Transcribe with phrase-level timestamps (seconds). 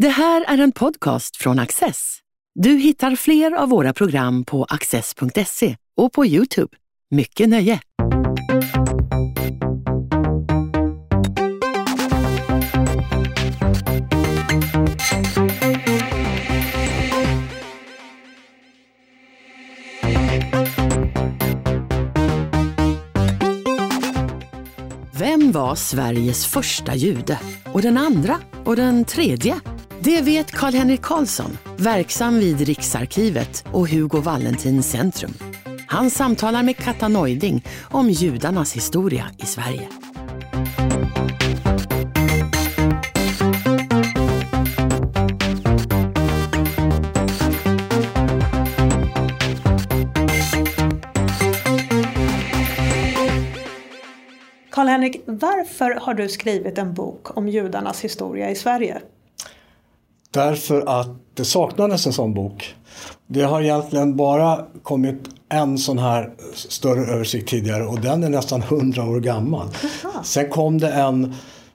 [0.00, 2.18] Det här är en podcast från Access.
[2.54, 6.76] Du hittar fler av våra program på access.se och på Youtube.
[7.10, 7.80] Mycket nöje!
[25.12, 27.40] Vem var Sveriges första jude?
[27.72, 28.40] Och den andra?
[28.64, 29.60] Och den tredje?
[30.02, 35.34] Det vet Karl-Henrik Karlsson, verksam vid Riksarkivet och Hugo Valentin Centrum.
[35.86, 39.88] Han samtalar med Katta Neuding om judarnas historia i Sverige.
[54.70, 59.02] Karl-Henrik, varför har du skrivit en bok om judarnas historia i Sverige?
[60.30, 62.74] Därför att det saknades en sån bok.
[63.26, 68.62] Det har egentligen bara kommit en sån här större översikt tidigare och den är nästan
[68.62, 69.68] 100 år gammal.
[70.04, 70.22] Aha.
[70.24, 71.34] Sen kom det en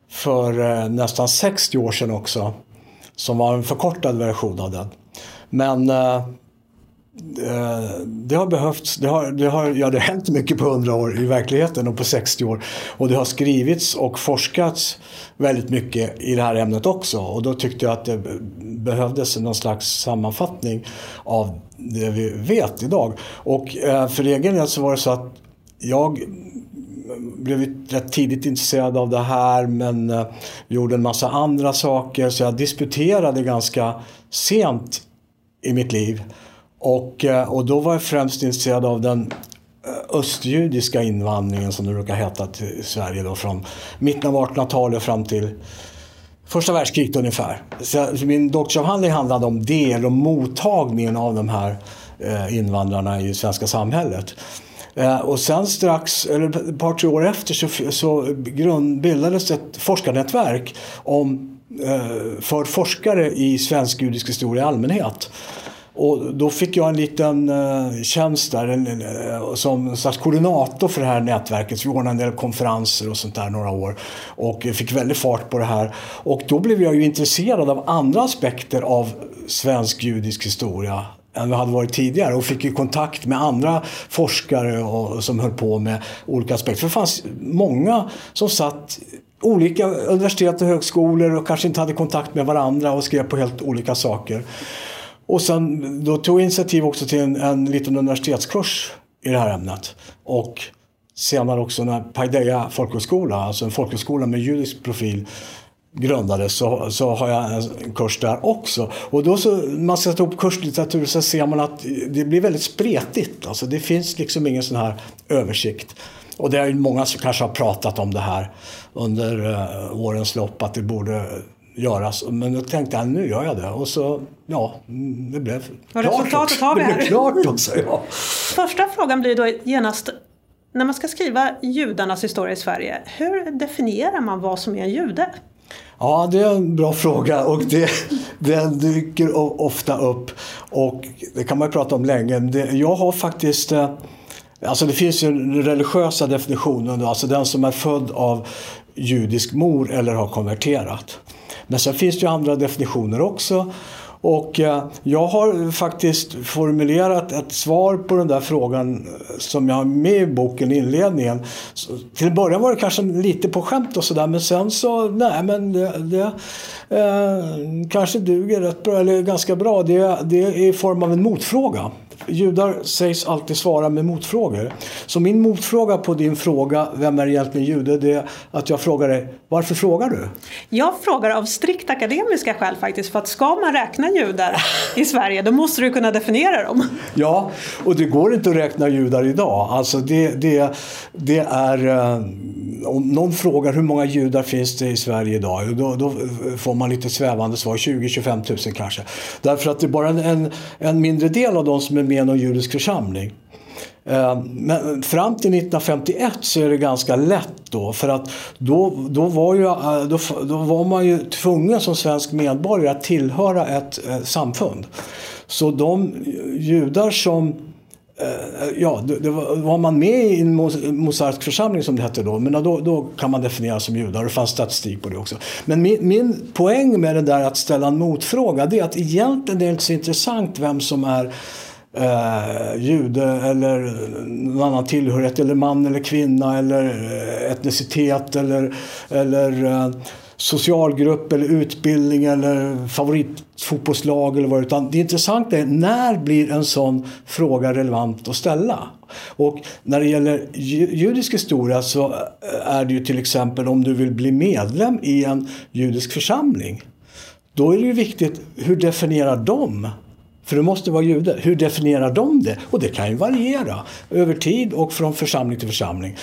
[0.09, 2.53] för eh, nästan 60 år sedan också
[3.15, 4.87] som var en förkortad version av den.
[5.49, 6.27] Men eh,
[7.17, 10.95] Eh, det har behövts, det har, det har, ja det har hänt mycket på 100
[10.95, 12.63] år i verkligheten och på 60 år.
[12.97, 14.99] Och det har skrivits och forskats
[15.38, 17.19] väldigt mycket i det här ämnet också.
[17.19, 18.21] Och då tyckte jag att det
[18.59, 20.86] behövdes någon slags sammanfattning
[21.23, 23.13] av det vi vet idag.
[23.23, 25.36] Och eh, för egen del så var det så att
[25.80, 26.19] jag
[27.38, 30.25] blev rätt tidigt intresserad av det här men eh,
[30.67, 33.93] gjorde en massa andra saker så jag disputerade ganska
[34.30, 35.02] sent
[35.61, 36.23] i mitt liv.
[36.86, 39.33] Och, eh, och då var jag främst intresserad av den
[39.88, 43.66] eh, östjudiska invandringen som det brukar heta till Sverige då från
[44.00, 45.50] mitten av 1800-talet fram till
[46.47, 47.61] första världskriget ungefär.
[47.81, 51.77] Så min doktorsavhandling handlade om det, eller om mottagningen av de här
[52.19, 54.36] eh, invandrarna i det svenska samhället.
[55.23, 60.76] Och sen strax, eller ett par tre år efter så, så grund, bildades ett forskarnätverk
[61.04, 61.58] om,
[62.42, 65.30] för forskare i svensk-judisk historia i allmänhet.
[65.95, 71.02] Och då fick jag en liten eh, tjänst där en, eh, som slags koordinator för
[71.02, 71.80] det här nätverket.
[71.80, 73.95] Så vi ordnade en del konferenser och sånt där några år.
[74.26, 75.95] Och fick väldigt fart på det här.
[76.23, 79.10] Och då blev jag ju intresserad av andra aspekter av
[79.48, 84.83] svensk judisk historia än vi hade varit tidigare och fick ju kontakt med andra forskare
[84.83, 86.80] och, som höll på med olika aspekter.
[86.80, 89.00] För det fanns många som satt
[89.42, 93.62] olika universitet och högskolor och kanske inte hade kontakt med varandra och skrev på helt
[93.62, 94.44] olika saker.
[95.27, 98.91] Och sen då tog jag initiativ också till en, en liten universitetskurs
[99.25, 99.95] i det här ämnet.
[100.23, 100.61] Och
[101.15, 105.27] senare också när Paideia folkhögskola, alltså en folkhögskola med judisk profil
[105.95, 108.91] grundades så, så har jag en kurs där också.
[108.95, 112.61] Och då så, när man sätter ihop kurslitteratur så ser man att det blir väldigt
[112.61, 113.47] spretigt.
[113.47, 114.93] Alltså det finns liksom ingen sån här
[115.30, 115.95] översikt.
[116.37, 118.52] Och det är ju många som kanske har pratat om det här
[118.93, 121.25] under uh, årens lopp att det borde
[121.75, 122.23] göras.
[122.30, 123.69] Men då tänkte jag nu gör jag det.
[123.69, 124.75] Och så, ja,
[125.33, 126.65] det blev Och klart resultatet också.
[126.65, 127.05] har vi Det blev här.
[127.08, 128.01] klart också, ja.
[128.56, 130.09] Första frågan blir då genast,
[130.74, 134.89] när man ska skriva judarnas historia i Sverige, hur definierar man vad som är en
[134.89, 135.30] jude?
[136.00, 137.89] Ja, det är en bra fråga och det,
[138.39, 140.31] den dyker ofta upp.
[140.71, 141.03] Och
[141.35, 142.39] det kan man prata om länge.
[142.39, 143.71] Det, jag har faktiskt...
[143.71, 143.89] eh,
[144.65, 148.47] Alltså det finns ju den religiösa definitionen, då, alltså den som är född av
[148.95, 151.19] judisk mor eller har konverterat.
[151.68, 153.71] Men sen finns det ju andra definitioner också.
[154.27, 159.75] Och eh, jag har faktiskt formulerat ett svar på den där frågan eh, som jag
[159.75, 161.44] har med i boken, i inledningen.
[161.74, 165.09] Så, till en början var det kanske lite på skämt och sådär men sen så,
[165.09, 166.31] nej men det, det
[167.00, 169.83] eh, kanske duger rätt bra, eller ganska bra.
[169.83, 171.92] Det, det är i form av en motfråga.
[172.27, 174.74] Judar sägs alltid svara med motfrågor.
[175.06, 177.98] Så min motfråga på din fråga, vem är egentligen jude?
[177.98, 180.30] Det är att jag frågar dig, varför frågar du?
[180.69, 184.56] Jag frågar av strikt akademiska skäl faktiskt, för att ska man räkna judar
[184.95, 186.88] i Sverige då måste du kunna definiera dem.
[187.13, 187.51] Ja,
[187.85, 189.67] och det går inte att räkna judar idag.
[189.71, 190.75] Alltså det, det,
[191.12, 191.88] det är...
[191.88, 192.25] eh,
[192.85, 195.75] Om någon frågar hur många judar finns det i Sverige idag?
[195.77, 196.13] Då, då
[196.57, 197.77] får man lite svävande svar.
[197.77, 199.01] 20-25 000 kanske.
[199.41, 202.21] Därför att det är bara en, en, en mindre del av de som är med
[202.21, 203.31] i någon judisk församling.
[204.05, 207.93] Eh, men fram till 1951 så är det ganska lätt då.
[207.93, 212.31] För att då, då, var, ju, eh, då, då var man ju tvungen som svensk
[212.31, 214.87] medborgare att tillhöra ett eh, samfund.
[215.47, 216.13] Så de
[216.59, 217.53] judar som
[218.77, 220.55] ja, det var, var, man med i en
[220.95, 224.23] mosaisk församling som det hette då, men då, då kan man definiera som judar.
[224.23, 225.35] Det fanns statistik på det också.
[225.65, 229.59] Men min, min poäng med det där att ställa en motfråga, det är att egentligen
[229.59, 231.33] det är inte så intressant vem som är
[231.95, 233.80] eh, jude eller
[234.27, 238.75] någon annan tillhörighet eller man eller kvinna eller eh, etnicitet eller,
[239.09, 239.92] eller eh,
[240.38, 246.65] socialgrupp eller utbildning eller favoritfotbollslag eller vad det Utan det intressanta är när blir en
[246.65, 248.80] sån fråga relevant att ställa?
[249.27, 250.48] Och när det gäller
[250.94, 255.24] judisk historia så eh, är det ju till exempel om du vill bli medlem i
[255.24, 256.81] en judisk församling.
[257.53, 259.88] Då är det ju viktigt, hur definierar de
[260.45, 261.39] för du måste vara jude.
[261.42, 262.57] Hur definierar de det?
[262.69, 266.15] Och det kan ju variera över tid och från församling till församling.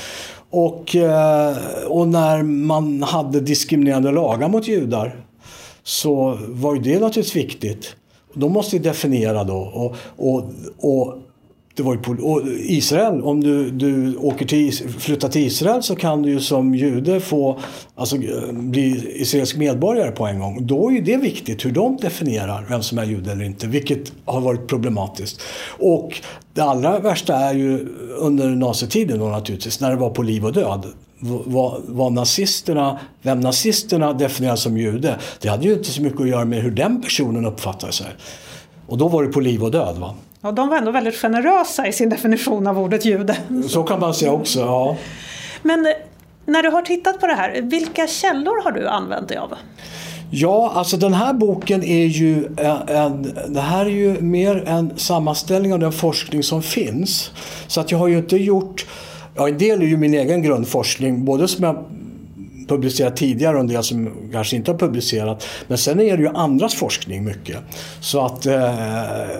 [0.51, 1.57] Och, eh,
[1.89, 5.17] och när man hade diskriminerande lagar mot judar
[5.83, 7.97] så var ju det naturligtvis viktigt.
[8.35, 9.57] De måste ju definiera då.
[9.57, 10.45] Och, och,
[10.79, 11.19] och
[11.75, 16.23] det var ju och Israel, om du, du åker till, flyttar till Israel så kan
[16.23, 17.59] du ju som jude få
[17.95, 20.67] alltså, eh, bli israelisk medborgare på en gång.
[20.67, 24.13] Då är ju det viktigt hur de definierar vem som är jude eller inte, vilket
[24.25, 25.43] har varit problematiskt.
[25.79, 26.21] Och
[26.55, 30.53] det allra värsta är ju under nazitiden då naturligtvis, när det var på liv och
[30.53, 30.87] död.
[31.25, 36.29] Vad, vad nazisterna, vem nazisterna definierade som jude, det hade ju inte så mycket att
[36.29, 38.07] göra med hur den personen uppfattade sig.
[38.87, 39.99] Och då var det på liv och död.
[39.99, 40.15] Va?
[40.45, 43.37] Ja, de var ändå väldigt generösa i sin definition av ordet jude.
[43.69, 44.97] Så kan man säga också, ja.
[45.63, 45.93] Men eh,
[46.47, 49.55] när du har tittat på det här, vilka källor har du använt dig av?
[50.31, 52.47] Ja, alltså den här boken är ju
[52.87, 57.31] en, det här är ju mer en sammanställning av den forskning som finns.
[57.67, 58.87] Så att jag har ju inte gjort,
[59.37, 61.85] ja en del är ju min egen grundforskning, både som jag
[62.69, 65.47] publicerat tidigare och en del som kanske inte har publicerat.
[65.69, 67.57] Men sen är det ju andras forskning mycket.
[68.01, 68.73] Så att, eh,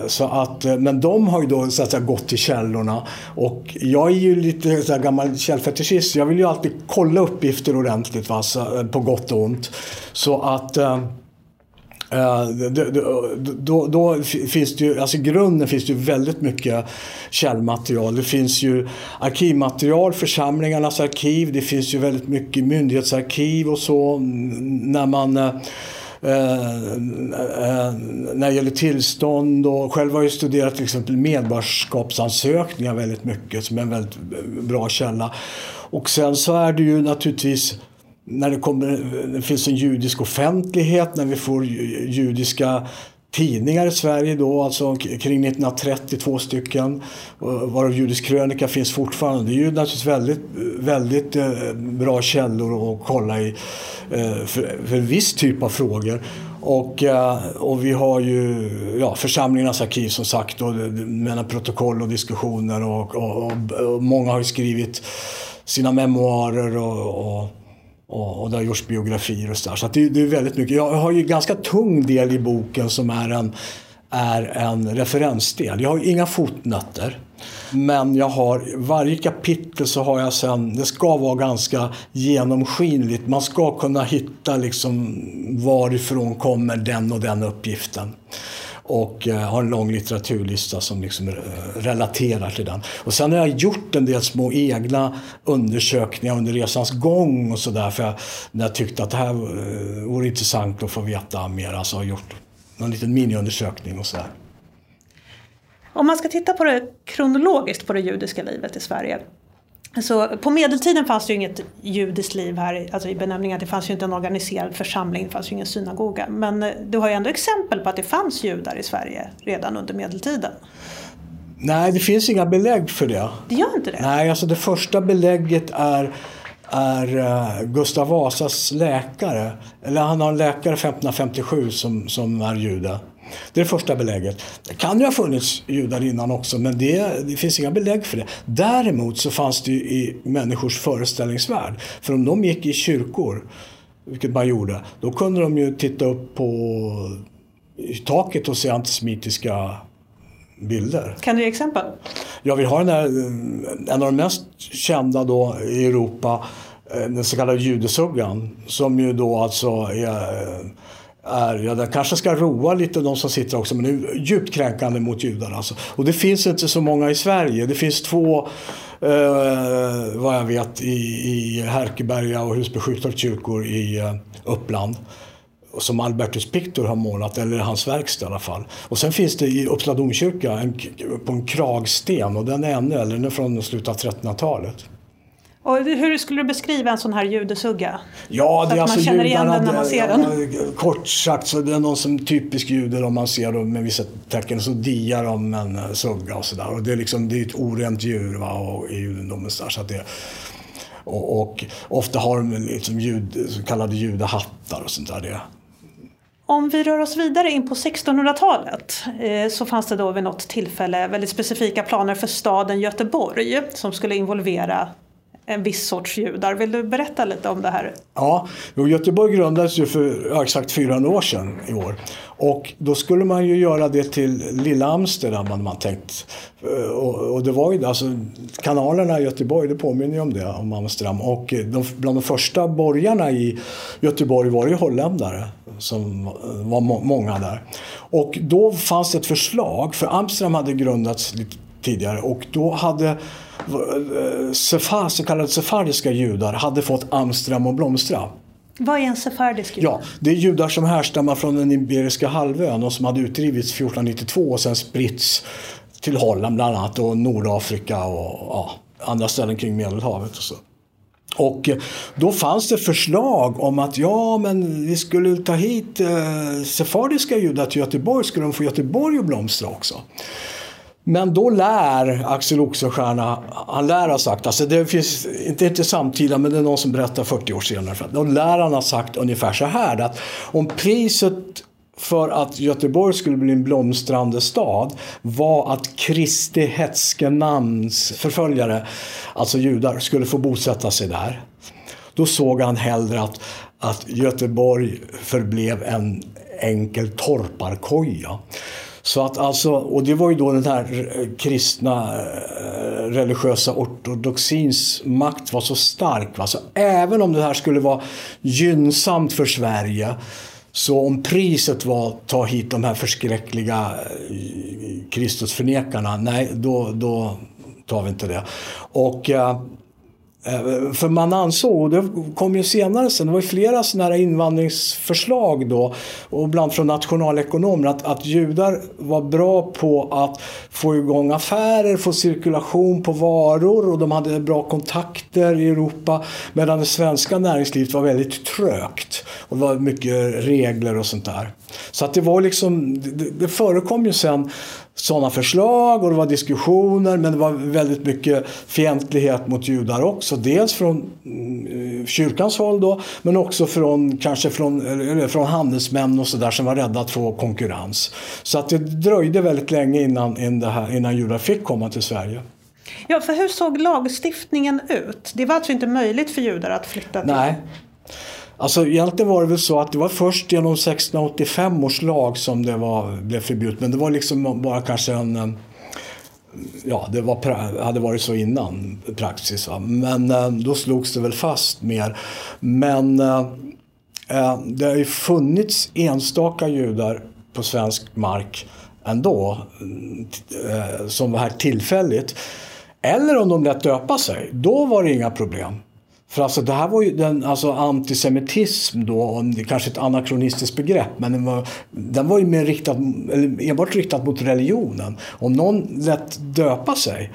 [0.07, 3.07] så att, eh, men de har ju då så att säga, gått till källorna.
[3.35, 6.15] Och jag är ju lite så här, gammal källfetischist.
[6.15, 9.71] Jag vill ju alltid kolla uppgifter ordentligt va, så, eh, på gott och ont.
[10.13, 10.77] Så att
[12.13, 12.83] Eh, då,
[13.59, 16.85] då, då, finns det ju, alltså i grunden finns det ju väldigt mycket
[17.29, 18.15] källmaterial.
[18.15, 18.87] Det finns ju
[19.19, 25.47] arkivmaterial, församlingarnas arkiv, det finns ju väldigt mycket myndighetsarkiv och så när man eh,
[26.21, 27.93] eh,
[28.33, 33.77] när det gäller tillstånd och själv har jag studerat till exempel medborgarskapsansökningar väldigt mycket som
[33.77, 34.17] är en väldigt
[34.61, 35.33] bra källa.
[35.89, 37.79] Och sen så är det ju naturligtvis
[38.25, 38.87] när det, kommer,
[39.33, 42.87] det finns en judisk offentlighet, när vi får judiska
[43.33, 47.01] tidningar i Sverige då, alltså kring 1932 stycken.
[47.39, 49.51] Varav Judisk krönika finns fortfarande.
[49.51, 50.39] Det är ju naturligtvis väldigt,
[50.79, 53.55] väldigt eh, bra källor att kolla i
[54.11, 56.21] eh, för, för en viss typ av frågor.
[56.61, 58.69] Och, eh, och vi har ju
[58.99, 63.51] ja, församlingarnas arkiv som sagt, och, med protokoll och diskussioner och, och,
[63.93, 65.01] och, många har ju skrivit
[65.65, 67.62] sina memoarer och, och
[68.13, 69.75] och, och det har gjorts biografier och sådär.
[69.75, 70.77] Så, så det, det, är väldigt mycket.
[70.77, 73.55] Jag har ju en ganska tung del i boken som är en,
[74.09, 75.81] är en referensdel.
[75.81, 77.19] Jag har inga fotnötter.
[77.71, 83.27] Men jag har, varje kapitel så har jag sen, det ska vara ganska genomskinligt.
[83.27, 85.19] Man ska kunna hitta liksom
[85.65, 88.13] varifrån kommer den och den uppgiften
[88.83, 91.33] och eh, har en lång litteraturlista som liksom eh,
[91.75, 92.81] relaterar till den.
[92.97, 97.89] Och sen har jag gjort en del små egna undersökningar under resans gång och sådär
[97.89, 98.13] för jag,
[98.51, 101.73] när jag tyckte att det här eh, vore intressant att få veta mer.
[101.73, 102.35] Alltså har gjort
[102.77, 104.27] någon liten miniundersökning och sådär.
[105.93, 109.19] Om man ska titta på det kronologiskt på det judiska livet i Sverige
[110.01, 113.59] så på medeltiden fanns det ju inget judiskt liv här alltså i benämningen.
[113.59, 116.25] Det fanns ju inte en organiserad församling, det fanns ju ingen synagoga.
[116.29, 119.77] Men eh, du har ju ändå exempel på att det fanns judar i Sverige redan
[119.77, 120.51] under medeltiden.
[121.57, 123.29] Nej, det finns inga belägg för det.
[123.49, 124.01] Det gör inte det?
[124.01, 126.13] Nej, alltså det första belägget är,
[126.69, 129.51] är uh, Gustav Vasas läkare.
[129.83, 132.99] Eller han har en läkare 1557 som, som är jude.
[133.53, 134.41] Det är det första belägget.
[134.67, 138.17] Det kan ju ha funnits judar innan också men det, det finns inga belägg för
[138.17, 138.25] det.
[138.45, 141.73] Däremot så fanns det ju i människors föreställningsvärld.
[142.01, 143.47] För om de gick i kyrkor,
[144.05, 146.51] vilket man gjorde, då kunde de ju titta upp på
[148.05, 149.77] taket och se antisemitiska
[150.61, 151.17] bilder.
[151.21, 151.85] Kan du ge exempel?
[152.43, 153.05] Ja, vi har den där,
[153.93, 156.45] en av de mest kända då i Europa,
[156.91, 160.73] eh, den så kallade judesuggan, som ju då alltså är
[161.23, 164.53] är, ja, den kanske ska roa lite de som sitter också, men det är djupt
[164.53, 165.51] kränkande mot judar.
[165.51, 165.75] Alltså.
[165.79, 167.65] Och det finns inte så många i Sverige.
[167.65, 168.47] Det finns två,
[169.01, 172.79] eh, vad jag vet, i, i Härkeberga och Husby
[173.15, 174.95] kyrkor i eh, Uppland.
[175.79, 178.63] som Albertus Pictor har målat, eller hans verkstad i alla fall.
[178.89, 180.73] Och sen finns det i Uppsala domkyrka en,
[181.25, 184.85] på en kragsten och den är ännu äldre, den är från slutet av 1300-talet.
[185.63, 187.99] Och hur skulle du beskriva en sån här judesugga?
[188.27, 190.51] Ja, det är alltså man känner igen judarna, den när man ser den.
[190.53, 193.83] Ja, kort sagt så det är någon som typisk jude om man ser dem med
[193.83, 194.61] vissa tecken.
[194.61, 196.73] Så diar de en eh, sugga och sådär.
[196.73, 199.49] Och det är liksom, det är ett orent djur va, och, i judendomen.
[199.49, 200.05] Så att det,
[201.03, 205.21] och, och, ofta har de liksom jud, så kallade judahattar och sånt där.
[205.21, 205.41] Det.
[206.45, 210.47] Om vi rör oss vidare in på 1600-talet eh, så fanns det då vid något
[210.47, 214.89] tillfälle väldigt specifika planer för staden Göteborg som skulle involvera
[215.45, 216.53] en viss sorts judar.
[216.53, 217.93] Vill du berätta lite om det här?
[218.13, 221.95] Ja, Göteborg grundades ju för exakt 400 år sedan i år.
[222.37, 226.27] Och då skulle man ju göra det till lilla Amsterdam hade man tänkt.
[226.61, 228.05] Eh, och, och det var ju alltså
[228.61, 231.21] kanalerna i Göteborg, det påminner ju om det, om Amsterdam.
[231.21, 233.59] Och eh, de, bland de första borgarna i
[233.99, 235.47] Göteborg var det ju holländare
[235.77, 236.25] som
[236.69, 237.63] var må, många där.
[237.95, 243.17] Och då fanns det ett förslag, för Amsterdam hade grundats lite tidigare och då hade
[244.53, 248.29] Sefar, så kallade sefardiska judar hade fått Amsterdam att blomstra.
[248.79, 249.87] Vad är en sefardisk jude?
[249.87, 254.51] Ja, det är judar som härstammar från den Iberiska halvön och som hade utdrivits 1492
[254.51, 255.45] och sen spritts
[256.01, 260.37] till Holland bland annat och Nordafrika och ja, andra ställen kring Medelhavet.
[260.37, 260.55] Och så.
[261.37, 261.77] Och eh,
[262.15, 267.65] då fanns det förslag om att ja, men vi skulle ta hit eh, sefardiska judar
[267.65, 269.95] till Göteborg, skulle de få Göteborg att blomstra också.
[271.03, 276.37] Men då lär Axel Oxenstierna, han lär ha sagt, alltså det finns inte, inte samtida
[276.37, 277.95] men det är någon som berättar 40 år senare.
[278.11, 280.19] Då lär han ha sagt ungefär så här att
[280.51, 281.63] om priset
[281.97, 288.87] för att Göteborg skulle bli en blomstrande stad var att Kristi hetske namns förföljare,
[289.33, 291.41] alltså judar, skulle få bosätta sig där.
[292.13, 293.41] Då såg han hellre att,
[293.79, 296.23] att Göteborg förblev en
[296.59, 298.39] enkel torparkoja.
[299.05, 305.01] Så att alltså, och det var ju då den här eh, kristna eh, religiösa ortodoxins
[305.05, 306.37] makt var så stark.
[306.37, 306.47] Va?
[306.47, 308.01] Så även om det här skulle vara
[308.41, 310.15] gynnsamt för Sverige
[310.71, 313.95] så om priset var att ta hit de här förskräckliga
[314.29, 317.37] eh, Kristusförnekarna, nej då, då
[317.85, 318.43] tar vi inte det.
[318.91, 319.29] Och
[320.45, 324.09] Eh, för man ansåg, och det kom ju senare sen, det var ju flera sådana
[324.09, 325.93] här invandringsförslag då,
[326.29, 332.13] och bland från nationalekonomer, att, att judar var bra på att få igång affärer, få
[332.13, 336.23] cirkulation på varor och de hade bra kontakter i Europa.
[336.53, 339.25] Medan det svenska näringslivet var väldigt trögt.
[339.49, 341.51] Och det var mycket regler och sånt där.
[341.91, 344.49] Så att det var liksom, det, det förekom ju sen
[344.95, 350.35] sådana förslag och det var diskussioner men det var väldigt mycket fientlighet mot judar också.
[350.35, 356.27] Dels från mm, kyrkans håll då men också från, kanske från, eller från handelsmän och
[356.27, 358.11] sådär som var rädda att få konkurrens.
[358.43, 360.37] Så att det dröjde väldigt länge innan,
[360.91, 362.41] innan judar fick komma till Sverige.
[363.07, 365.31] Ja, för hur såg lagstiftningen ut?
[365.35, 367.31] Det var alltså inte möjligt för judar att flytta till...
[367.33, 367.55] Nej.
[368.57, 372.65] Alltså egentligen var det väl så att det var först genom 1685 års lag som
[372.65, 373.79] det var, blev förbjudet.
[373.79, 375.57] Men det var liksom bara kanske en...
[376.85, 379.67] Ja, det var, hade varit så innan praxis.
[379.67, 379.79] Va?
[379.79, 382.17] Men eh, då slogs det väl fast mer.
[382.59, 383.39] Men eh,
[384.29, 388.67] eh, det har ju funnits enstaka judar på svensk mark
[389.05, 389.57] ändå.
[390.69, 392.35] Eh, som var här tillfälligt.
[393.01, 394.49] Eller om de lät döpa sig.
[394.51, 395.73] Då var det inga problem.
[396.33, 401.31] För alltså det här var ju den, alltså antisemitism då, kanske ett anakronistiskt begrepp, men
[401.31, 402.91] den var, den var ju mer riktad,
[403.31, 405.17] eller enbart riktad mot religionen.
[405.31, 407.31] Om någon lät döpa sig,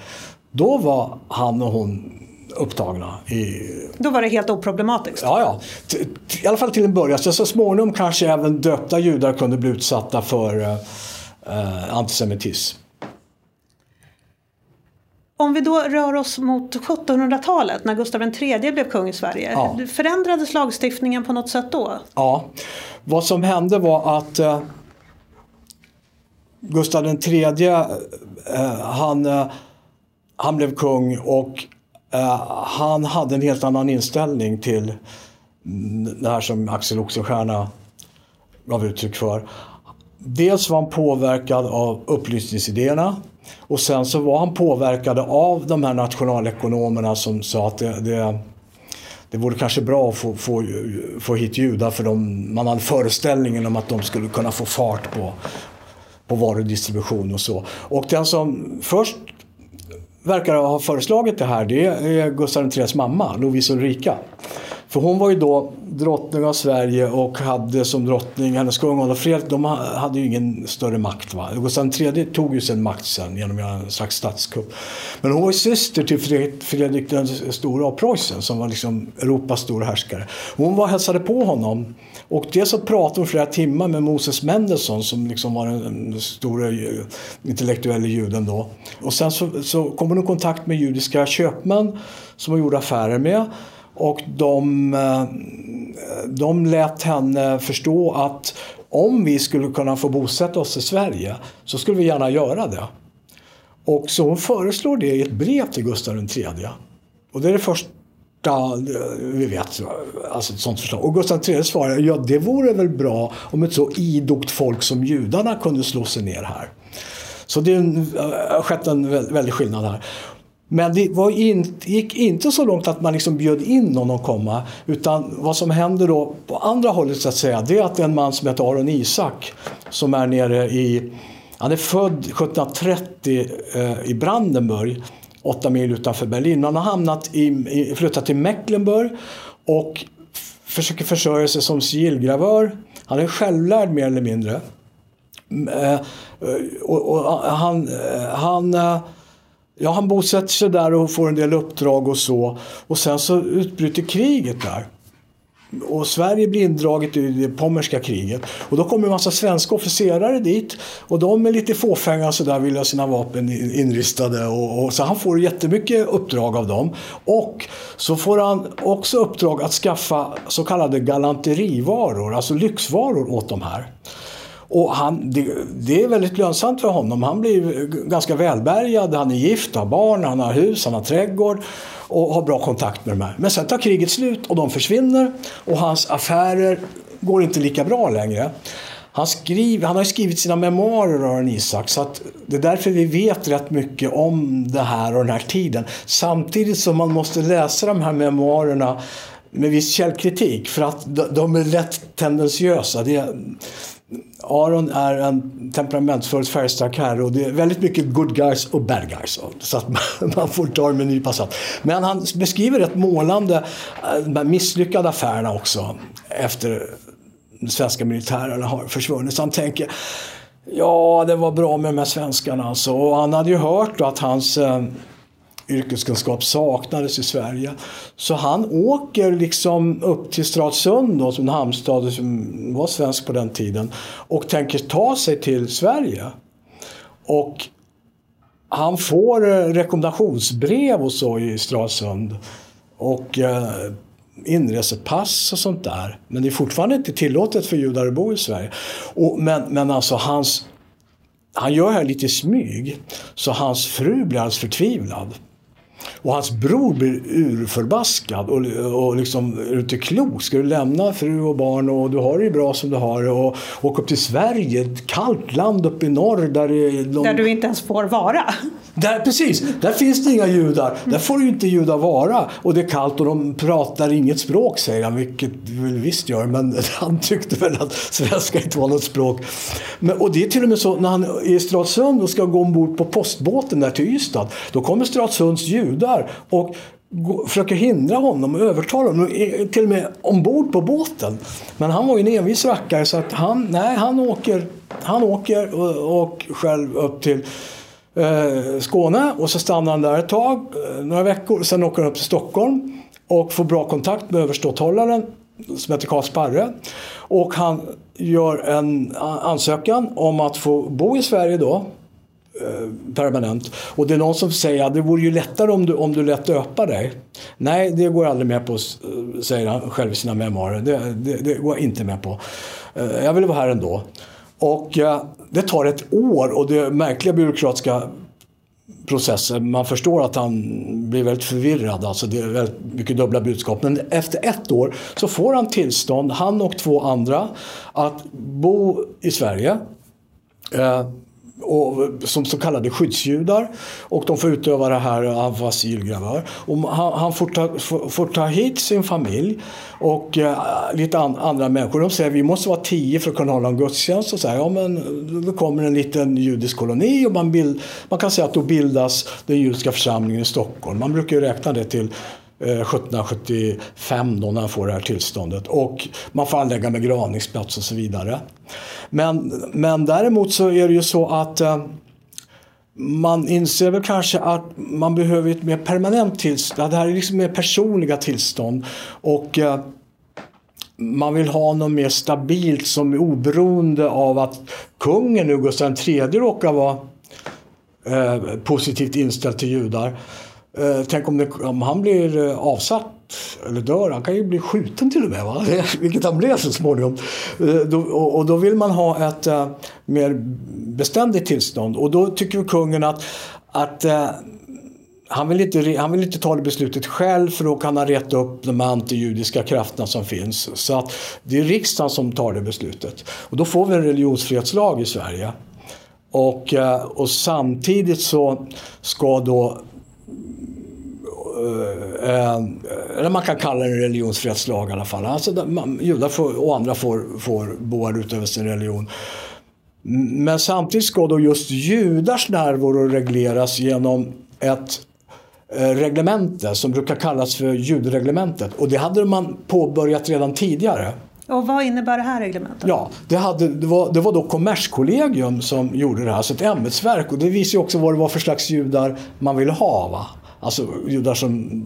[0.51, 2.13] då var han och hon
[2.57, 3.15] upptagna.
[3.27, 3.61] I...
[3.99, 5.23] Då var det helt oproblematiskt?
[5.23, 5.61] Ja, ja.
[6.43, 7.19] I alla fall till en början.
[7.19, 10.61] Så, så småningom kanske även döpta judar kunde bli utsatta för
[11.47, 12.79] eh, antisemitism.
[15.41, 19.53] Om vi då rör oss mot 1700-talet när Gustav III blev kung i Sverige.
[19.53, 19.79] Ja.
[19.89, 21.99] Förändrades lagstiftningen på något sätt då?
[22.15, 22.45] Ja,
[23.05, 24.61] vad som hände var att eh,
[26.61, 27.87] Gustav III eh,
[28.81, 29.47] han, eh,
[30.37, 31.65] han blev kung och
[32.11, 34.93] eh, han hade en helt annan inställning till
[36.21, 37.69] det här som Axel Oxenstierna
[38.67, 39.49] gav uttryck för.
[40.19, 43.17] Dels var han påverkad av upplysningsidéerna
[43.61, 48.39] och sen så var han påverkad av de här nationalekonomerna som sa att det, det,
[49.31, 50.65] det vore kanske bra att få, få,
[51.21, 55.11] få hit judar för de, man hade föreställningen om att de skulle kunna få fart
[55.11, 55.33] på,
[56.27, 57.65] på varudistribution och så.
[57.69, 59.17] Och den som först
[60.23, 64.15] verkar ha föreslagit det här det är Gustav IIIs mamma, Lovisa Ulrika.
[64.89, 69.19] För hon var ju då drottning av Sverige och hade som drottning hennes kung Adolf
[69.19, 71.35] Fredrik, de hade ju ingen större makt.
[71.35, 71.49] Va?
[71.55, 74.73] Gustav III tog ju sin makt sen genom en slags statskupp.
[75.21, 76.19] Men hon var ju syster till
[76.61, 80.29] Fredrik den stora av Preussen som var liksom Europas stora härskare.
[80.57, 81.95] Hon var och hälsade på honom
[82.29, 86.69] och dels så pratade hon flera timmar med Moses Mendelssohn som liksom var den stora
[86.69, 87.05] eh,
[87.43, 88.67] intellektuella juden då.
[89.03, 91.99] Och sen så, så kom hon i kontakt med judiska köpmän
[92.37, 93.47] som hon gjorde affärer med.
[93.99, 95.25] Och de, eh,
[96.27, 98.55] de lät henne förstå att
[98.91, 102.85] om vi skulle kunna få bosätta oss i Sverige så skulle vi gärna göra det.
[103.85, 106.47] Och så hon föreslår det i ett brev till Gustav III.
[107.33, 107.91] Och det är det första
[108.51, 108.81] eh,
[109.21, 109.83] vi vet,
[110.31, 111.05] alltså ett sånt förslag.
[111.05, 115.05] Och Gustav III svarar, ja det vore väl bra om ett så idogt folk som
[115.05, 116.73] judarna kunde slå sig ner här.
[117.47, 117.83] Så det eh,
[118.51, 120.05] har skett en väldig skillnad här.
[120.69, 124.23] Men det var in, gick inte så långt att man liksom bjöd in någon att
[124.23, 124.63] komma.
[124.87, 128.15] Utan vad som händer då på andra hållet så att säga, det är att en
[128.15, 129.53] man som heter Aron Isak
[129.91, 131.13] som är nere i,
[131.59, 135.03] han är född 1730 eh, i Brandenburg,
[135.43, 136.65] åtta mil utanför Berlin.
[136.65, 139.11] Han har hamnat i, i, flyttat till Mecklenburg
[139.67, 140.05] och
[140.65, 142.77] försöker försörja sig som sigillgravör.
[143.07, 144.61] Han är självlärd mer eller mindre.
[145.51, 146.01] Mm, eh, eh,
[146.83, 148.99] och, och han, eh, han eh,
[149.79, 152.59] Ja, han bosätter sig där och får en del uppdrag och så.
[152.87, 154.87] Och sen så utbryter kriget där.
[155.89, 158.43] Och Sverige blir indraget i det pommerska kriget.
[158.69, 160.77] Och då kommer en massa svenska officerare dit.
[161.01, 164.47] Och de är lite fåfänga så där vill ha sina vapen inristade.
[164.47, 166.95] Och, och, så han får jättemycket uppdrag av dem.
[167.25, 173.63] Och så får han också uppdrag att skaffa så kallade galanterivaror, alltså lyxvaror åt de
[173.63, 173.93] här.
[174.71, 175.47] Och han, det,
[175.81, 177.23] det, är väldigt lönsamt för honom.
[177.23, 181.63] Han blir ganska välbärgad, han är gift, har barn, han har hus, han har trädgård
[182.09, 183.35] och har bra kontakt med de här.
[183.39, 185.33] Men sen tar kriget slut och de försvinner
[185.65, 186.81] och hans affärer
[187.21, 188.51] går inte lika bra längre.
[189.13, 193.05] Han, skriver, han har skrivit sina memoarer, Aron Isak, så att det är därför vi
[193.05, 195.85] vet rätt mycket om det här och den här tiden.
[196.07, 199.01] Samtidigt som man måste läsa de här memoarerna
[199.51, 203.03] med viss källkritik för att de är lätt tendentiösa.
[203.03, 203.25] Det,
[204.43, 209.09] Aron är en temperamentsfull färgstark herre och det är väldigt mycket good guys och bad
[209.09, 209.41] guys.
[209.59, 209.89] Så att
[210.37, 211.55] man får ta det med en nypa salt.
[211.83, 213.55] Men han beskriver rätt målande
[214.03, 215.97] eh, de här misslyckade affärerna också
[216.29, 216.91] efter
[217.61, 219.35] de svenska militärerna har försvunnit.
[219.35, 219.91] Så han tänker
[220.71, 222.93] Ja, det var bra med de här svenskarna alltså.
[222.93, 224.85] Och han hade ju hört att hans eh,
[225.69, 227.71] yrkeskunskap saknades i Sverige.
[228.17, 233.33] Så han åker liksom upp till Stralsund, då, som en hamnstad som var svensk på
[233.33, 233.93] den tiden
[234.29, 236.25] och tänker ta sig till Sverige.
[237.25, 237.57] Och
[238.69, 242.37] han får eh, rekommendationsbrev och så i Stralsund,
[242.99, 243.93] Och eh,
[244.45, 246.19] inresepass och sånt där.
[246.29, 248.71] Men det är fortfarande inte tillåtet för judar att bo i Sverige.
[249.15, 250.65] Och, men, men alltså hans
[251.55, 253.01] han gör det här lite i smyg.
[253.35, 255.35] Så hans fru blir alldeles förtvivlad.
[256.23, 258.67] Och hans bror blir urförbaskad och,
[259.05, 260.43] och liksom, är du inte klok?
[260.43, 263.23] Ska du lämna fru och barn och du har det ju bra som du har
[263.23, 266.69] det och åka upp till Sverige, ett kallt land uppe i norr där
[267.13, 267.23] de...
[267.23, 268.55] Där du inte ens får vara.
[269.01, 270.97] Där, precis, där finns det inga judar.
[271.05, 272.51] Där får ju inte judar vara.
[272.63, 276.29] Och det är kallt och de pratar inget språk säger han, vilket vi väl visst
[276.29, 276.47] gör.
[276.47, 279.41] Men han tyckte väl att svenska inte var något språk.
[279.99, 282.45] Men, och det är till och med så när han är i Stratsund och ska
[282.45, 284.49] gå ombord på postbåten där till Ystad.
[284.73, 286.77] Då kommer Stratsunds judar och
[287.47, 289.29] försöker hindra honom och övertala honom,
[289.73, 291.39] till och med ombord på båten.
[291.77, 294.67] Men han var ju en envis rackare så att han, nej, han åker,
[295.03, 297.45] han åker och, och själv upp till
[298.19, 300.67] Eh, Skåne och så stannar han där ett tag,
[300.99, 301.63] eh, några veckor.
[301.63, 305.23] Sen åker han upp till Stockholm och får bra kontakt med överståthållaren
[305.77, 306.73] som heter Karl Sparre.
[307.17, 307.81] Och han
[308.15, 311.87] gör en ansökan om att få bo i Sverige då
[312.61, 313.71] eh, permanent.
[313.77, 316.23] Och det är någon som säger att det vore ju lättare om du, om du
[316.23, 317.13] lät döpa dig.
[317.57, 318.79] Nej, det går jag aldrig med på,
[319.43, 320.81] säger han själv i sina memoarer.
[320.81, 322.41] Det, det, det går jag inte med på.
[323.25, 324.03] Jag vill vara här ändå.
[324.59, 328.03] Och eh, det tar ett år och det är märkliga byråkratiska
[329.07, 329.61] processer.
[329.61, 330.63] Man förstår att han
[331.11, 332.05] blir väldigt förvirrad.
[332.05, 333.83] Alltså det är väldigt mycket dubbla budskap.
[333.83, 337.49] Men efter ett år så får han tillstånd, han och två andra,
[337.93, 339.79] att bo i Sverige.
[340.73, 341.09] Eh,
[341.63, 343.71] och, som så kallade skyddsjudar.
[344.03, 346.43] Och de får utöva det här, han får asylgravör.
[346.49, 349.59] Och han, han får, ta, får, får, ta hit sin familj
[350.01, 350.59] och eh,
[350.95, 352.01] lite an, andra människor.
[352.01, 354.33] De säger att vi måste vara tio för att kunna hålla en gudstjänst.
[354.33, 358.31] Och säger ja men då kommer en liten judisk koloni och man, bild, man kan
[358.31, 360.99] säga att då bildas den judiska församlingen i Stockholm.
[360.99, 362.09] Man brukar ju räkna det till
[362.61, 365.67] Eh, 1775 då när han får det här tillståndet.
[365.67, 368.41] Och man får anlägga begravningsplats och så vidare.
[369.11, 371.85] Men, men däremot så är det ju så att eh,
[372.95, 376.93] man inser väl kanske att man behöver ett mer permanent tillstånd.
[376.93, 378.85] Det här är liksom mer personliga tillstånd.
[379.09, 379.81] Och eh,
[380.97, 384.61] man vill ha något mer stabilt som är oberoende av att
[384.99, 386.97] kungen nu, Gustav III råkar vara
[388.07, 390.17] eh, positivt inställd till judar.
[390.79, 393.07] Eh, tänk om, det, om han blir eh, avsatt
[393.67, 395.65] eller dör, han kan ju bli skjuten till och med, va?
[396.01, 397.17] vilket han blev så småningom.
[397.61, 399.49] Eh, då, och, då vill man ha ett
[400.05, 400.35] mer
[400.77, 403.23] beständigt tillstånd och då tycker kungen att,
[403.73, 404.05] att
[405.29, 408.37] han vill, inte, han vill inte ta det beslutet själv för då kan han reta
[408.37, 410.71] upp de antijudiska krafterna som finns.
[410.75, 411.13] Så att
[411.43, 413.25] det är riksdagen som tar det beslutet.
[413.31, 415.53] Och då får vi en religionsfrihetslag i Sverige.
[416.31, 416.75] Och,
[417.15, 418.67] och samtidigt så
[419.01, 419.83] ska då
[421.59, 425.27] Eh, eh, eh, eller man kan kalla det en religionsfrihetslag i alla fall.
[425.27, 429.09] Alltså, man, judar får, och andra får, får boa utöver sin religion.
[430.33, 435.01] Men samtidigt ska då just judars närvaro regleras genom ett
[435.71, 438.71] reglemente som brukar kallas för judreglementet.
[438.79, 441.13] Och det hade man påbörjat redan tidigare.
[441.49, 442.89] Och vad innebär det här reglementet?
[442.89, 446.63] Ja, det, hade, det, var, det var då Kommerskollegium som gjorde det här, så ett
[446.63, 447.33] ämbetsverk.
[447.33, 450.09] Och det visar ju också vad det var för slags judar man ville ha.
[450.09, 450.27] Va?
[450.61, 451.83] Alltså judar som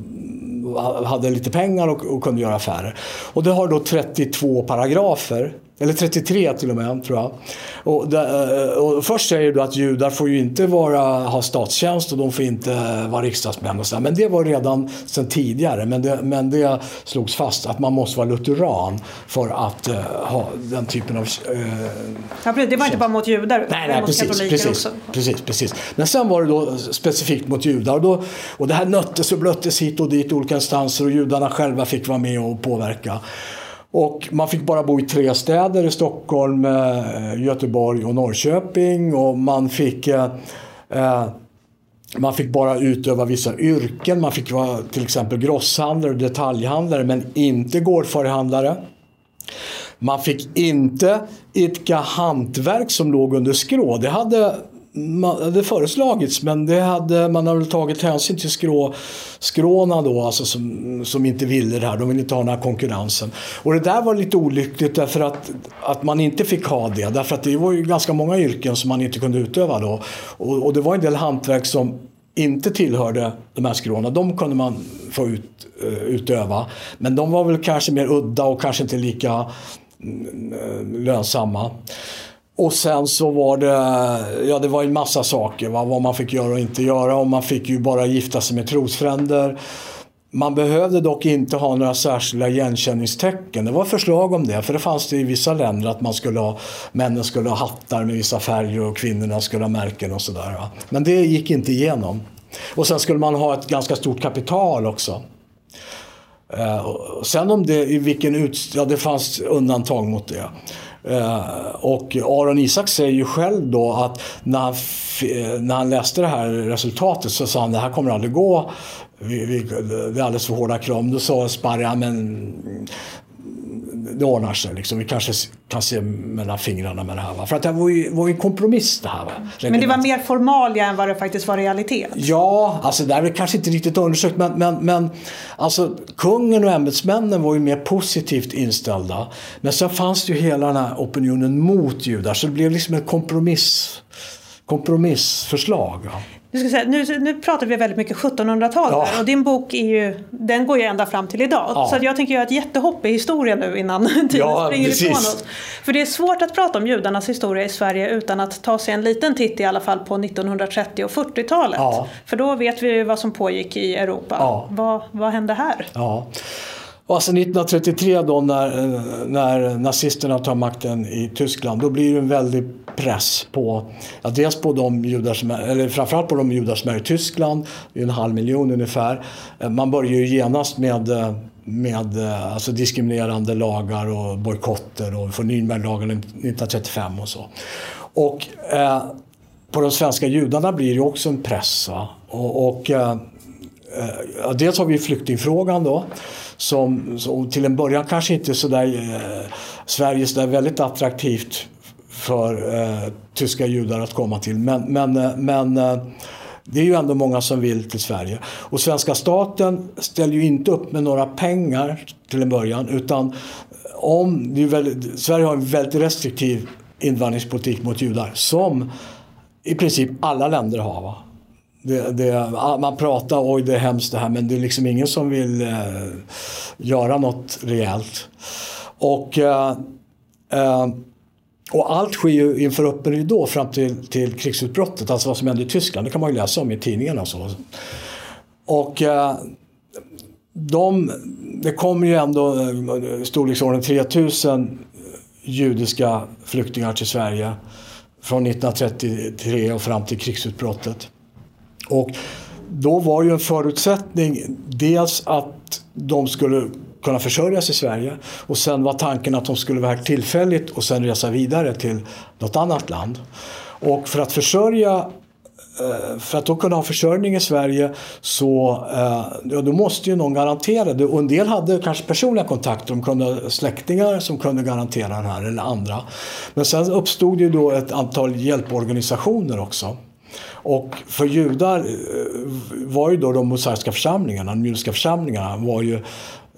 [1.04, 2.98] hade lite pengar och, och, kunde göra affärer.
[3.32, 7.32] Och det har då 32 paragrafer eller 33 till och med, tror jag.
[7.84, 12.18] Och, eh, och först säger du att judar får ju inte vara, ha statstjänst och
[12.18, 15.86] de får inte vara riksdagsmän och så Men det var redan sedan tidigare.
[15.86, 20.48] Men det, men det slogs fast att man måste vara lutheran för att uh, ha
[20.54, 21.22] den typen av...
[21.22, 21.58] Uh,
[22.44, 24.88] ja, det var inte bara mot judar, nej, nej, mot precis, katoliker precis, också.
[25.12, 25.74] Precis, precis.
[25.94, 27.94] Men sen var det då specifikt mot judar.
[27.94, 28.22] Och, då,
[28.56, 32.08] och det här nöttes och blöttes hit och dit olika instanser och judarna själva fick
[32.08, 33.20] vara med och påverka.
[33.92, 39.14] Och man fick bara bo i tre städer i Stockholm, eh, Göteborg och Norrköping.
[39.14, 40.30] Och man fick, eh,
[40.88, 41.28] eh,
[42.16, 44.20] man fick bara utöva vissa yrken.
[44.20, 48.76] Man fick vara till exempel grosshandlare och detaljhandlare men inte gårdfarihandlare.
[49.98, 51.20] Man fick inte
[51.52, 53.96] idka hantverk som låg under skrå.
[53.96, 54.56] Det hade
[54.92, 58.94] det hade föreslagits men det hade, man har väl tagit hänsyn till skrå,
[59.38, 61.98] skråna då alltså som, som inte ville det här.
[61.98, 63.30] De ville inte ha den här konkurrensen.
[63.62, 65.50] Och det där var lite olyckligt därför att,
[65.82, 67.14] att man inte fick ha det.
[67.14, 70.00] Därför att det var ju ganska många yrken som man inte kunde utöva då.
[70.36, 71.98] Och, och det var en del hantverk som
[72.34, 74.10] inte tillhörde de här skråna.
[74.10, 74.76] De kunde man
[75.10, 76.66] få ut, eh, utöva.
[76.98, 79.46] Men de var väl kanske mer udda och kanske inte lika
[80.02, 81.70] mm, eh, lönsamma.
[82.56, 83.66] Och sen så var det,
[84.48, 85.84] ja det var en massa saker, va?
[85.84, 87.16] vad man fick göra och inte göra.
[87.16, 89.58] Och man fick ju bara gifta sig med trosfränder.
[90.34, 93.64] Man behövde dock inte ha några särskilda igenkänningstecken.
[93.64, 96.40] Det var förslag om det, för det fanns det i vissa länder att man skulle
[96.40, 96.58] ha,
[96.92, 100.62] männen skulle ha hattar med vissa färger och kvinnorna skulle ha märken och sådär.
[100.88, 102.20] Men det gick inte igenom.
[102.74, 105.22] Och sen skulle man ha ett ganska stort kapital också.
[106.56, 110.48] Eh, sen om det, i vilken utsträckning, ja det fanns undantag mot det.
[111.04, 116.20] Eh, och Aron Isak säger ju själv då att när han, eh, när han läste
[116.20, 118.70] det här resultatet så sa han det här kommer aldrig gå.
[119.18, 119.58] Vi, vi,
[120.12, 121.04] det är alldeles för hårda krav.
[121.04, 122.52] Då sa Sparre, men
[124.14, 124.74] det ordnar sig.
[124.74, 124.98] Liksom.
[124.98, 125.32] Vi kanske
[125.68, 127.34] kan se mellan fingrarna med det här.
[127.34, 127.46] Va?
[127.46, 129.24] För att det var ju, var ju en kompromiss det här.
[129.24, 129.32] Va?
[129.62, 132.10] Men det var mer formalia än vad det faktiskt var realitet?
[132.14, 135.10] Ja, alltså det är kanske inte riktigt undersökt men, men, men
[135.56, 139.28] alltså, kungen och ämbetsmännen var ju mer positivt inställda.
[139.60, 142.94] Men sen fanns det ju hela den här opinionen mot judar så det blev liksom
[142.94, 144.02] ett kompromiss
[144.66, 146.00] kompromissförslag.
[146.54, 149.08] Nu, ska säga, nu, nu pratar vi väldigt mycket 1700-tal ja.
[149.18, 151.72] och din bok är ju, den går ju ända fram till idag.
[151.74, 151.88] Ja.
[151.90, 155.02] Så jag tänker göra ett jättehopp i historien nu innan tiden ja, springer precis.
[155.02, 155.44] ifrån oss.
[155.84, 158.94] För det är svårt att prata om judarnas historia i Sverige utan att ta sig
[158.94, 161.80] en liten titt i alla fall på 1930 och 40-talet.
[161.80, 162.08] Ja.
[162.26, 164.36] För då vet vi ju vad som pågick i Europa.
[164.70, 165.86] Vad, vad hände här?
[167.12, 168.96] Och alltså 1933 då när,
[169.26, 172.64] när nazisterna tar makten i Tyskland då blir det en väldig
[172.96, 173.86] press på,
[174.22, 177.00] ja, dels på de judar som är, eller framförallt på de judar som är i
[177.00, 179.24] Tyskland, det är en halv miljon ungefär.
[179.58, 185.34] Eh, man börjar ju genast med eh, med eh, alltså diskriminerande lagar och bojkotter och
[185.34, 187.46] för Nürnberglagen 1935 och så.
[188.14, 189.02] Och eh,
[189.70, 191.90] på de svenska judarna blir det också en press.
[192.28, 193.16] Och, och eh,
[193.98, 196.04] eh, dels har vi flyktingfrågan då
[196.56, 199.52] som, som till en början kanske inte sådär eh,
[199.86, 201.66] Sverige där väldigt attraktivt
[202.08, 204.58] för eh, tyska judar att komma till.
[204.58, 205.98] Men, men, eh, men eh,
[206.64, 208.38] Det är ju ändå många som vill till Sverige.
[208.44, 213.34] Och svenska staten ställer ju inte upp med några pengar till en början utan eh,
[213.96, 216.68] om, det är väldigt, Sverige har en väldigt restriktiv
[217.00, 218.90] invandringspolitik mot judar som
[219.64, 221.02] i princip alla länder har.
[221.02, 221.14] Va?
[221.82, 225.06] Det, det, man pratar oj det är hemskt det här men det är liksom ingen
[225.06, 225.68] som vill eh,
[226.76, 228.28] göra något rejält.
[228.98, 229.76] Och, eh,
[230.52, 230.86] eh,
[231.72, 235.62] och allt sker ju inför öppen ridå fram till, till krigsutbrottet, alltså vad som hände
[235.62, 236.06] i Tyskland.
[236.06, 237.50] Det kan man ju läsa om i tidningarna och så.
[238.66, 239.36] Och eh,
[240.52, 241.12] de,
[241.62, 242.70] det kommer ju ändå
[243.22, 244.68] i storleksordningen 3000 eh,
[245.42, 247.52] judiska flyktingar till Sverige
[248.22, 251.08] från 1933 och fram till krigsutbrottet.
[251.92, 252.10] Och
[252.68, 256.68] då var ju en förutsättning dels att de skulle
[257.02, 258.12] kunna försörja sig i Sverige
[258.46, 262.00] och sen var tanken att de skulle vara här tillfälligt och sen resa vidare till
[262.38, 263.18] något annat land.
[263.64, 264.96] Och för att försörja
[265.80, 270.16] eh, för att då kunna ha försörjning i Sverige så eh, ja, då måste ju
[270.16, 271.04] någon garantera det.
[271.04, 275.44] Och en del hade kanske personliga kontakter, de kunde släktingar som kunde garantera den här
[275.44, 275.98] eller andra.
[276.54, 279.96] Men sen uppstod ju då ett antal hjälporganisationer också.
[280.62, 281.84] Och för judar eh,
[282.86, 286.00] var ju då de mosaiska församlingarna, de judiska församlingarna var ju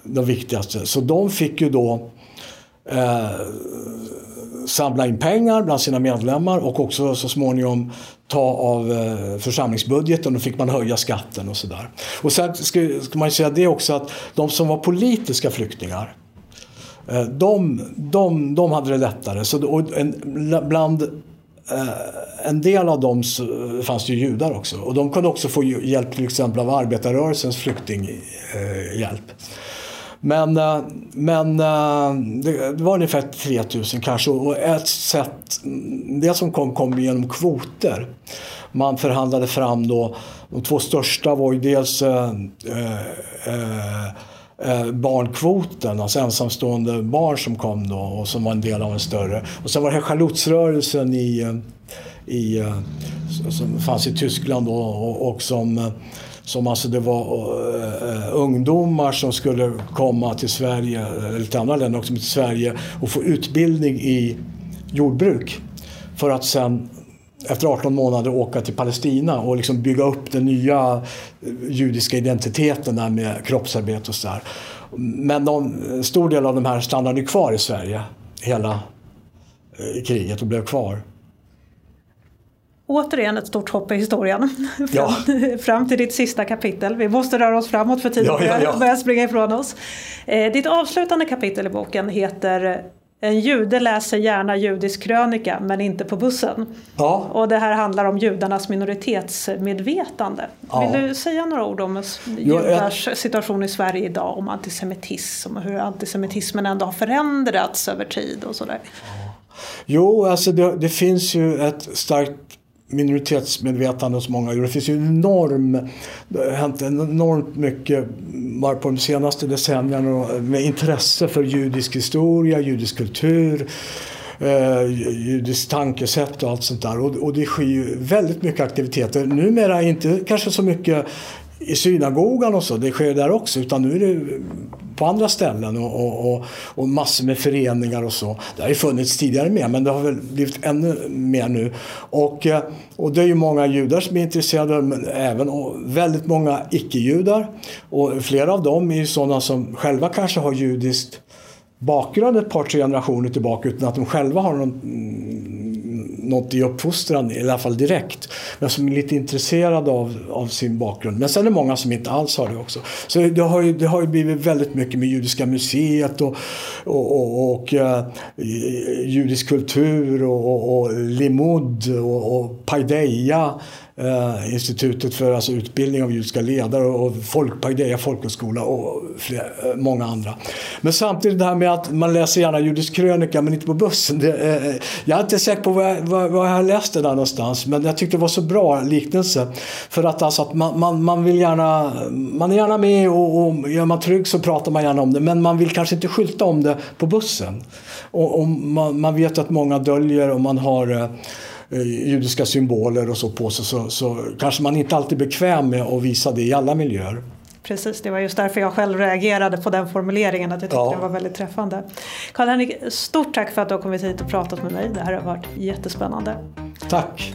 [0.03, 0.87] de viktigaste.
[0.87, 2.11] Så de fick ju då
[2.91, 3.31] eh,
[4.67, 7.93] samla in pengar bland sina medlemmar och också så småningom
[8.29, 10.33] ta av eh, församlingsbudgeten.
[10.33, 11.91] Då fick man höja skatten och sådär.
[12.23, 16.17] Och sen ska, ska man säga det också att de som var politiska flyktingar
[17.09, 19.45] eh, de, de, de hade det lättare.
[19.45, 20.15] Så, och en,
[20.69, 21.23] bland
[21.71, 23.23] Eh, en del av dem
[23.83, 29.31] fanns ju judar också och de kunde också få hjälp till exempel av arbetarrörelsens flyktinghjälp.
[29.31, 29.37] Eh,
[30.21, 30.79] men, eh,
[31.13, 31.57] men
[32.43, 35.61] det var ungefär 3000 kanske och ett sätt,
[36.21, 38.09] det som kom kom genom kvoter.
[38.73, 40.17] Man förhandlade fram då,
[40.51, 42.31] de två största var ju dels eh,
[42.67, 44.07] eh,
[44.65, 49.01] Eh, barnkvoten, alltså ensamstående barn som kom då och som var en del av en
[49.01, 49.45] större.
[49.63, 50.03] Och sen var det här
[51.15, 51.55] i, eh,
[52.27, 52.79] i, eh,
[53.51, 55.91] som fanns i Tyskland då, och, och som
[56.45, 57.23] som alltså det var
[57.77, 63.09] uh, ungdomar som skulle komma till Sverige, eller till andra länder också, till Sverige och
[63.09, 64.37] få utbildning i
[64.93, 65.61] jordbruk.
[66.17, 66.89] För att sen
[67.49, 71.03] efter 18 månader åka till Palestina och liksom bygga upp den nya
[71.69, 74.43] judiska identiteten där med kroppsarbete och sådär.
[74.97, 78.03] Men de, en stor del av de här stannade kvar i Sverige
[78.43, 78.71] hela
[79.73, 81.03] eh, kriget och blev kvar.
[82.87, 84.49] Återigen ett stort hopp i historien.
[84.93, 85.17] Ja.
[85.61, 86.97] Fram till ditt sista kapitel.
[86.97, 88.77] Vi måste röra oss framåt för tiden ja, ja, ja.
[88.79, 89.77] börjar springa ifrån oss.
[90.27, 92.85] Eh, ditt avslutande kapitel i boken heter
[93.25, 96.67] en jude läser gärna judisk krönika men inte på bussen.
[96.97, 97.29] Ja.
[97.33, 100.47] Och det här handlar om judarnas minoritetsmedvetande.
[100.71, 100.81] Ja.
[100.81, 102.03] Vill du säga några ord om
[102.39, 104.39] judars situation i Sverige idag?
[104.39, 108.79] Om antisemitism och hur antisemitismen ändå har förändrats över tid och sådär.
[109.87, 112.54] Jo, alltså det, det finns ju ett starkt
[112.89, 114.53] minoritetsmedvetande hos många.
[114.53, 115.79] Det finns ju enorm,
[116.29, 118.09] det har hänt enormt mycket
[118.61, 123.67] bara på de senaste decennierna med intresse för judisk historia, judisk kultur,
[124.41, 124.83] eh,
[125.27, 127.01] judiskt tankesätt och allt sånt där.
[127.01, 129.27] Och, och det sker ju väldigt mycket aktiviteter.
[129.27, 131.07] Numera inte kanske så mycket
[131.59, 133.61] i synagogan och så, det sker där också.
[133.61, 134.41] Utan nu är det
[134.97, 138.37] på andra ställen och, och, och, massor med föreningar och så.
[138.57, 141.73] Det har ju funnits tidigare med men det har väl blivit ännu mer nu.
[142.11, 142.63] Och, eh,
[142.97, 145.51] och det är ju många judar som är intresserade men även
[145.87, 147.51] väldigt många icke-judar.
[147.91, 151.21] Och flera av dem är ju sådana som själva kanske har judiskt
[151.79, 155.64] bakgrund ett par, tre generationer tillbaka utan att de själva har någon mm,
[156.29, 158.29] något i uppfostran, i alla fall direkt.
[158.59, 161.19] Men som är lite intresserade av, av sin bakgrund.
[161.19, 162.81] Men sen är det många som inte alls har det också.
[163.07, 166.37] Så det har ju, det har ju blivit väldigt mycket med Judiska museet och,
[166.85, 168.05] och, och, och eh,
[169.05, 173.55] judisk kultur och, och, och limud och, och paideia
[173.97, 179.77] eh, institutet för alltså, utbildning av judiska ledare och folk, Paideia folkhögskola och fler, eh,
[179.77, 180.35] många andra.
[180.81, 184.19] Men samtidigt det här med att man läser gärna judisk krönika men inte på bussen.
[184.19, 187.03] Det, eh, eh jag är inte säker på var jag, var, var jag läste det
[187.03, 189.47] där någonstans men jag tyckte det var så bra liknelse.
[189.89, 193.71] För att, alltså, att man, man, man vill gärna, man är gärna med och, och
[193.71, 196.45] gör man trygg så pratar man gärna om det men man vill kanske inte skylta
[196.45, 197.63] om det på bussen.
[198.11, 201.11] Och, och man, man, vet att många döljer och man har Eh,
[201.71, 205.83] judiska symboler och så på sig så, så kanske man inte alltid är bekväm med
[205.83, 207.23] att visa det i alla miljöer.
[207.63, 210.91] Precis, det var just därför jag själv reagerade på den formuleringen, att jag tyckte ja.
[210.91, 211.83] den var väldigt träffande.
[212.33, 214.91] Karl-Henrik, stort tack för att du har kommit hit och pratat med mig.
[214.95, 216.37] Det här har varit jättespännande.
[216.89, 217.35] Tack.